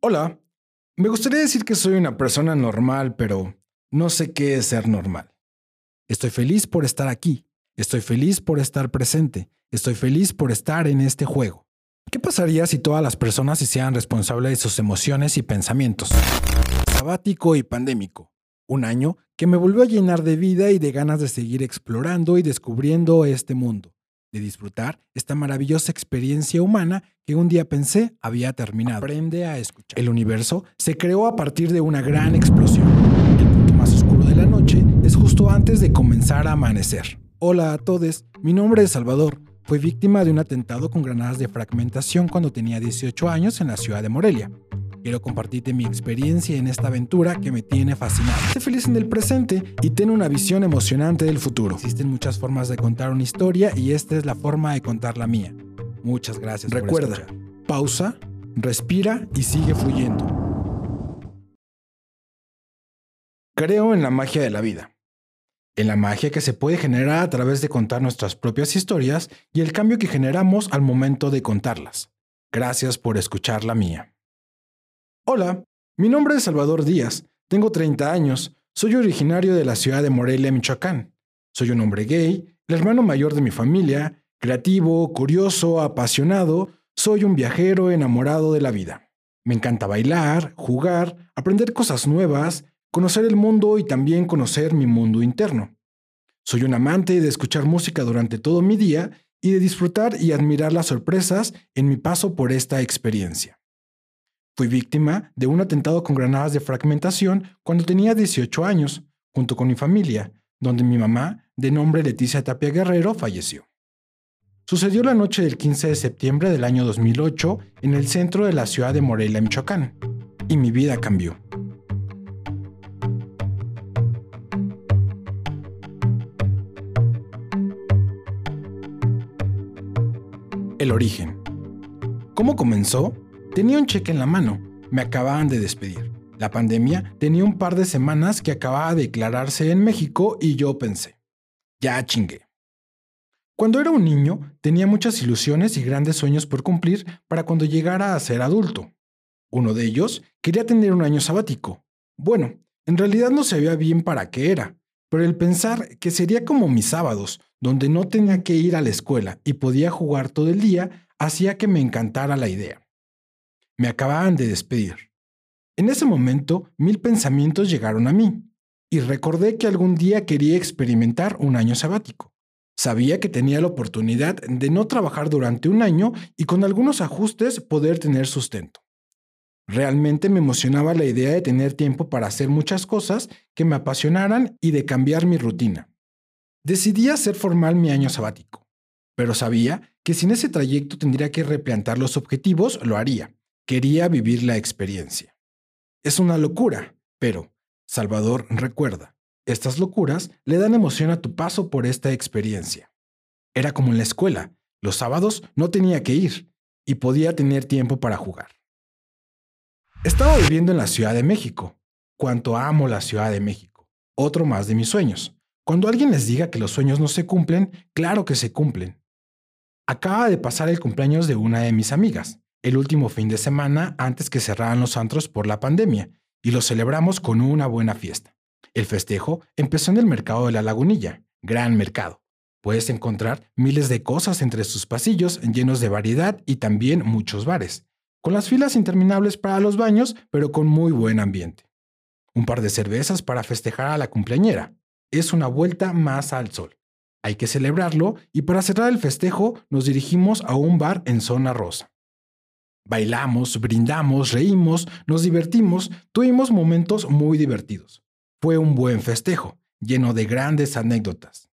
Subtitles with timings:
[0.00, 0.38] Hola,
[0.96, 3.56] me gustaría decir que soy una persona normal, pero
[3.90, 5.34] no sé qué es ser normal.
[6.06, 11.00] Estoy feliz por estar aquí, estoy feliz por estar presente, estoy feliz por estar en
[11.00, 11.66] este juego.
[12.12, 16.10] ¿Qué pasaría si todas las personas se hicieran responsables de sus emociones y pensamientos?
[16.92, 18.32] Sabático y pandémico.
[18.68, 22.38] Un año que me volvió a llenar de vida y de ganas de seguir explorando
[22.38, 23.97] y descubriendo este mundo
[24.32, 28.98] de disfrutar esta maravillosa experiencia humana que un día pensé había terminado.
[28.98, 29.98] Aprende a escuchar.
[29.98, 32.86] El universo se creó a partir de una gran explosión.
[33.38, 37.18] El punto más oscuro de la noche es justo antes de comenzar a amanecer.
[37.38, 39.40] Hola a todos, mi nombre es Salvador.
[39.62, 43.76] Fui víctima de un atentado con granadas de fragmentación cuando tenía 18 años en la
[43.76, 44.50] ciudad de Morelia.
[45.02, 48.38] Quiero compartirte mi experiencia en esta aventura que me tiene fascinado.
[48.52, 51.76] Sé feliz en el presente y ten una visión emocionante del futuro.
[51.76, 55.26] Existen muchas formas de contar una historia y esta es la forma de contar la
[55.26, 55.54] mía.
[56.02, 56.72] Muchas gracias.
[56.72, 57.26] Recuerda,
[57.66, 58.18] pausa,
[58.56, 60.26] respira y sigue fluyendo.
[63.56, 64.94] Creo en la magia de la vida.
[65.76, 69.60] En la magia que se puede generar a través de contar nuestras propias historias y
[69.60, 72.10] el cambio que generamos al momento de contarlas.
[72.52, 74.14] Gracias por escuchar la mía.
[75.30, 75.62] Hola,
[75.98, 80.50] mi nombre es Salvador Díaz, tengo 30 años, soy originario de la ciudad de Morelia,
[80.50, 81.12] Michoacán.
[81.52, 87.36] Soy un hombre gay, el hermano mayor de mi familia, creativo, curioso, apasionado, soy un
[87.36, 89.10] viajero enamorado de la vida.
[89.44, 95.22] Me encanta bailar, jugar, aprender cosas nuevas, conocer el mundo y también conocer mi mundo
[95.22, 95.76] interno.
[96.42, 99.10] Soy un amante de escuchar música durante todo mi día
[99.42, 103.57] y de disfrutar y admirar las sorpresas en mi paso por esta experiencia.
[104.58, 109.68] Fui víctima de un atentado con granadas de fragmentación cuando tenía 18 años, junto con
[109.68, 113.68] mi familia, donde mi mamá, de nombre Leticia Tapia Guerrero, falleció.
[114.66, 118.66] Sucedió la noche del 15 de septiembre del año 2008 en el centro de la
[118.66, 119.96] ciudad de Morelia, Michoacán,
[120.48, 121.38] y mi vida cambió.
[130.80, 131.40] El origen.
[132.34, 133.14] ¿Cómo comenzó?
[133.54, 134.60] Tenía un cheque en la mano.
[134.90, 136.12] Me acababan de despedir.
[136.38, 140.78] La pandemia tenía un par de semanas que acababa de declararse en México y yo
[140.78, 141.18] pensé,
[141.80, 142.42] ya chingué.
[143.56, 148.14] Cuando era un niño, tenía muchas ilusiones y grandes sueños por cumplir para cuando llegara
[148.14, 148.92] a ser adulto.
[149.50, 151.84] Uno de ellos quería tener un año sabático.
[152.16, 152.54] Bueno,
[152.86, 154.76] en realidad no sabía bien para qué era,
[155.08, 158.90] pero el pensar que sería como mis sábados, donde no tenía que ir a la
[158.90, 162.87] escuela y podía jugar todo el día, hacía que me encantara la idea.
[163.78, 165.12] Me acababan de despedir.
[165.76, 168.42] En ese momento, mil pensamientos llegaron a mí,
[168.90, 172.32] y recordé que algún día quería experimentar un año sabático.
[172.76, 177.60] Sabía que tenía la oportunidad de no trabajar durante un año y con algunos ajustes
[177.60, 178.80] poder tener sustento.
[179.68, 184.56] Realmente me emocionaba la idea de tener tiempo para hacer muchas cosas que me apasionaran
[184.60, 185.90] y de cambiar mi rutina.
[186.64, 188.66] Decidí hacer formal mi año sabático,
[189.16, 193.37] pero sabía que si en ese trayecto tendría que replantar los objetivos, lo haría.
[193.68, 195.36] Quería vivir la experiencia.
[196.02, 197.52] Es una locura, pero,
[197.86, 199.14] Salvador, recuerda,
[199.44, 202.90] estas locuras le dan emoción a tu paso por esta experiencia.
[203.54, 206.50] Era como en la escuela, los sábados no tenía que ir
[206.86, 208.48] y podía tener tiempo para jugar.
[210.02, 211.78] Estaba viviendo en la Ciudad de México.
[212.16, 213.86] Cuánto amo la Ciudad de México.
[214.16, 215.36] Otro más de mis sueños.
[215.66, 218.98] Cuando alguien les diga que los sueños no se cumplen, claro que se cumplen.
[219.86, 223.94] Acaba de pasar el cumpleaños de una de mis amigas el último fin de semana
[223.98, 226.10] antes que cerraran los antros por la pandemia,
[226.42, 228.34] y lo celebramos con una buena fiesta.
[228.74, 232.22] El festejo empezó en el mercado de la Lagunilla, gran mercado.
[232.60, 237.84] Puedes encontrar miles de cosas entre sus pasillos llenos de variedad y también muchos bares,
[238.20, 241.64] con las filas interminables para los baños, pero con muy buen ambiente.
[242.34, 244.74] Un par de cervezas para festejar a la cumpleañera.
[245.10, 246.76] Es una vuelta más al sol.
[247.22, 251.52] Hay que celebrarlo y para cerrar el festejo nos dirigimos a un bar en zona
[251.52, 251.90] rosa.
[252.88, 258.02] Bailamos, brindamos, reímos, nos divertimos, tuvimos momentos muy divertidos.
[258.40, 261.50] Fue un buen festejo, lleno de grandes anécdotas.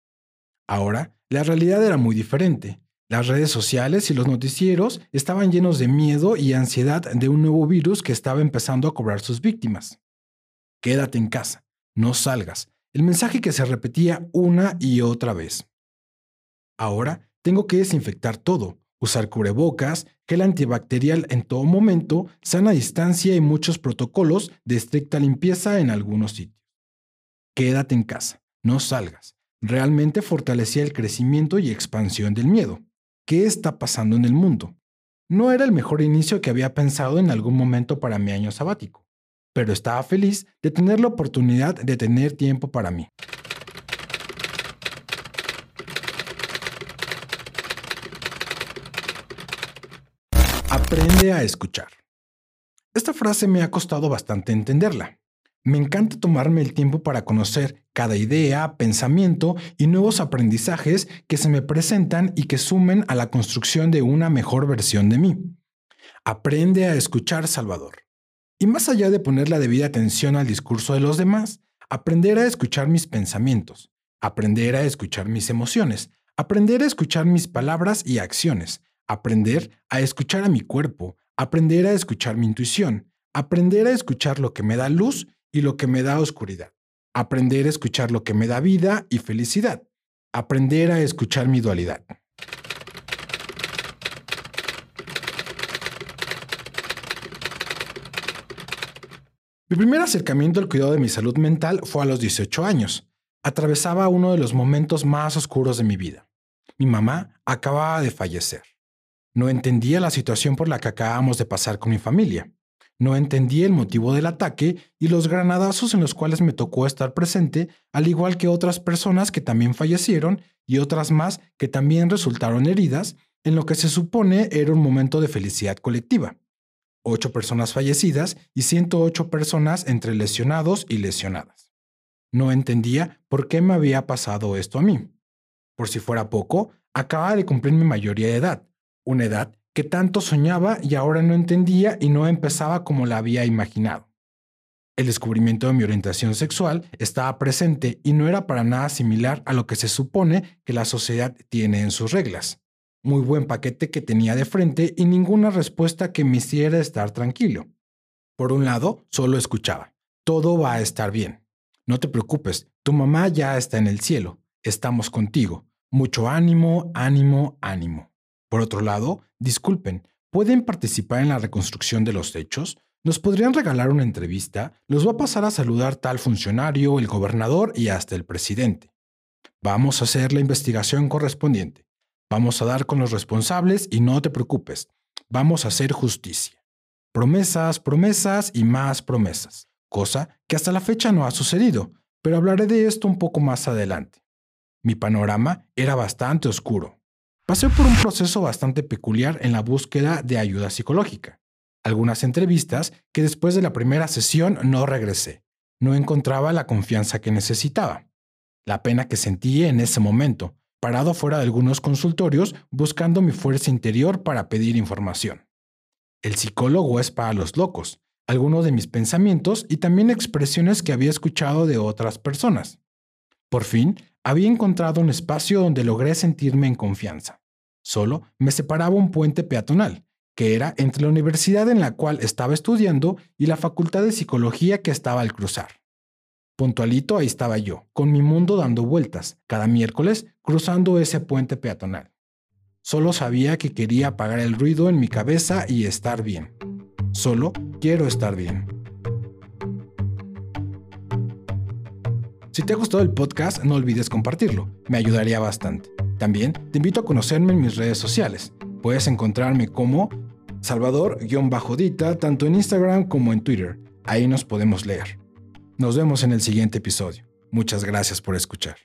[0.66, 2.80] Ahora, la realidad era muy diferente.
[3.10, 7.68] Las redes sociales y los noticieros estaban llenos de miedo y ansiedad de un nuevo
[7.68, 10.00] virus que estaba empezando a cobrar sus víctimas.
[10.82, 11.66] Quédate en casa,
[11.96, 12.70] no salgas.
[12.94, 15.68] El mensaje que se repetía una y otra vez.
[16.78, 23.42] Ahora tengo que desinfectar todo, usar cubrebocas, gel antibacterial en todo momento, sana distancia y
[23.42, 26.62] muchos protocolos de estricta limpieza en algunos sitios.
[27.56, 29.36] Quédate en casa, no salgas.
[29.62, 32.84] Realmente fortalecía el crecimiento y expansión del miedo.
[33.26, 34.76] ¿Qué está pasando en el mundo?
[35.30, 39.08] No era el mejor inicio que había pensado en algún momento para mi año sabático,
[39.54, 43.10] pero estaba feliz de tener la oportunidad de tener tiempo para mí.
[50.96, 51.90] Aprende a escuchar.
[52.94, 55.20] Esta frase me ha costado bastante entenderla.
[55.66, 61.50] Me encanta tomarme el tiempo para conocer cada idea, pensamiento y nuevos aprendizajes que se
[61.50, 65.36] me presentan y que sumen a la construcción de una mejor versión de mí.
[66.24, 67.98] Aprende a escuchar, Salvador.
[68.58, 71.60] Y más allá de poner la debida atención al discurso de los demás,
[71.90, 78.02] aprender a escuchar mis pensamientos, aprender a escuchar mis emociones, aprender a escuchar mis palabras
[78.06, 83.92] y acciones, aprender a escuchar a mi cuerpo, aprender a escuchar mi intuición, aprender a
[83.92, 86.74] escuchar lo que me da luz y lo que me da oscuridad.
[87.14, 89.84] Aprender a escuchar lo que me da vida y felicidad.
[90.34, 92.04] Aprender a escuchar mi dualidad.
[99.68, 103.08] Mi primer acercamiento al cuidado de mi salud mental fue a los 18 años.
[103.44, 106.30] Atravesaba uno de los momentos más oscuros de mi vida.
[106.78, 108.75] Mi mamá acababa de fallecer.
[109.36, 112.50] No entendía la situación por la que acabábamos de pasar con mi familia.
[112.98, 117.14] No entendía el motivo del ataque y los granadazos en los cuales me tocó estar
[117.14, 122.66] presente, al igual que otras personas que también fallecieron y otras más que también resultaron
[122.66, 126.38] heridas, en lo que se supone era un momento de felicidad colectiva.
[127.04, 131.74] Ocho personas fallecidas y 108 personas entre lesionados y lesionadas.
[132.32, 135.10] No entendía por qué me había pasado esto a mí.
[135.76, 138.68] Por si fuera poco, acababa de cumplir mi mayoría de edad,
[139.06, 143.46] una edad que tanto soñaba y ahora no entendía y no empezaba como la había
[143.46, 144.10] imaginado.
[144.98, 149.52] El descubrimiento de mi orientación sexual estaba presente y no era para nada similar a
[149.52, 152.62] lo que se supone que la sociedad tiene en sus reglas.
[153.04, 157.68] Muy buen paquete que tenía de frente y ninguna respuesta que me hiciera estar tranquilo.
[158.38, 159.94] Por un lado, solo escuchaba.
[160.24, 161.46] Todo va a estar bien.
[161.86, 164.40] No te preocupes, tu mamá ya está en el cielo.
[164.64, 165.66] Estamos contigo.
[165.92, 168.15] Mucho ánimo, ánimo, ánimo.
[168.56, 172.78] Por otro lado, disculpen, ¿pueden participar en la reconstrucción de los hechos?
[173.04, 174.72] ¿Nos podrían regalar una entrevista?
[174.88, 178.94] Los va a pasar a saludar tal funcionario, el gobernador y hasta el presidente.
[179.62, 181.86] Vamos a hacer la investigación correspondiente.
[182.30, 184.88] Vamos a dar con los responsables y no te preocupes,
[185.28, 186.64] vamos a hacer justicia.
[187.12, 191.92] Promesas, promesas y más promesas, cosa que hasta la fecha no ha sucedido,
[192.22, 194.24] pero hablaré de esto un poco más adelante.
[194.82, 197.02] Mi panorama era bastante oscuro.
[197.48, 201.40] Pasé por un proceso bastante peculiar en la búsqueda de ayuda psicológica.
[201.84, 205.44] Algunas entrevistas que después de la primera sesión no regresé.
[205.80, 208.08] No encontraba la confianza que necesitaba.
[208.66, 213.70] La pena que sentí en ese momento, parado fuera de algunos consultorios buscando mi fuerza
[213.70, 215.48] interior para pedir información.
[216.24, 221.12] El psicólogo es para los locos, algunos de mis pensamientos y también expresiones que había
[221.12, 222.80] escuchado de otras personas.
[223.50, 227.42] Por fin, había encontrado un espacio donde logré sentirme en confianza.
[227.84, 230.04] Solo me separaba un puente peatonal,
[230.36, 234.82] que era entre la universidad en la cual estaba estudiando y la facultad de psicología
[234.82, 235.80] que estaba al cruzar.
[236.58, 242.12] Puntualito ahí estaba yo, con mi mundo dando vueltas, cada miércoles cruzando ese puente peatonal.
[242.82, 246.56] Solo sabía que quería apagar el ruido en mi cabeza y estar bien.
[247.12, 248.75] Solo quiero estar bien.
[252.56, 255.90] Si te ha gustado el podcast, no olvides compartirlo, me ayudaría bastante.
[256.18, 258.54] También te invito a conocerme en mis redes sociales.
[258.82, 260.08] Puedes encontrarme como
[260.62, 263.78] Salvador-Dita tanto en Instagram como en Twitter.
[264.06, 265.20] Ahí nos podemos leer.
[265.78, 267.26] Nos vemos en el siguiente episodio.
[267.52, 268.85] Muchas gracias por escuchar.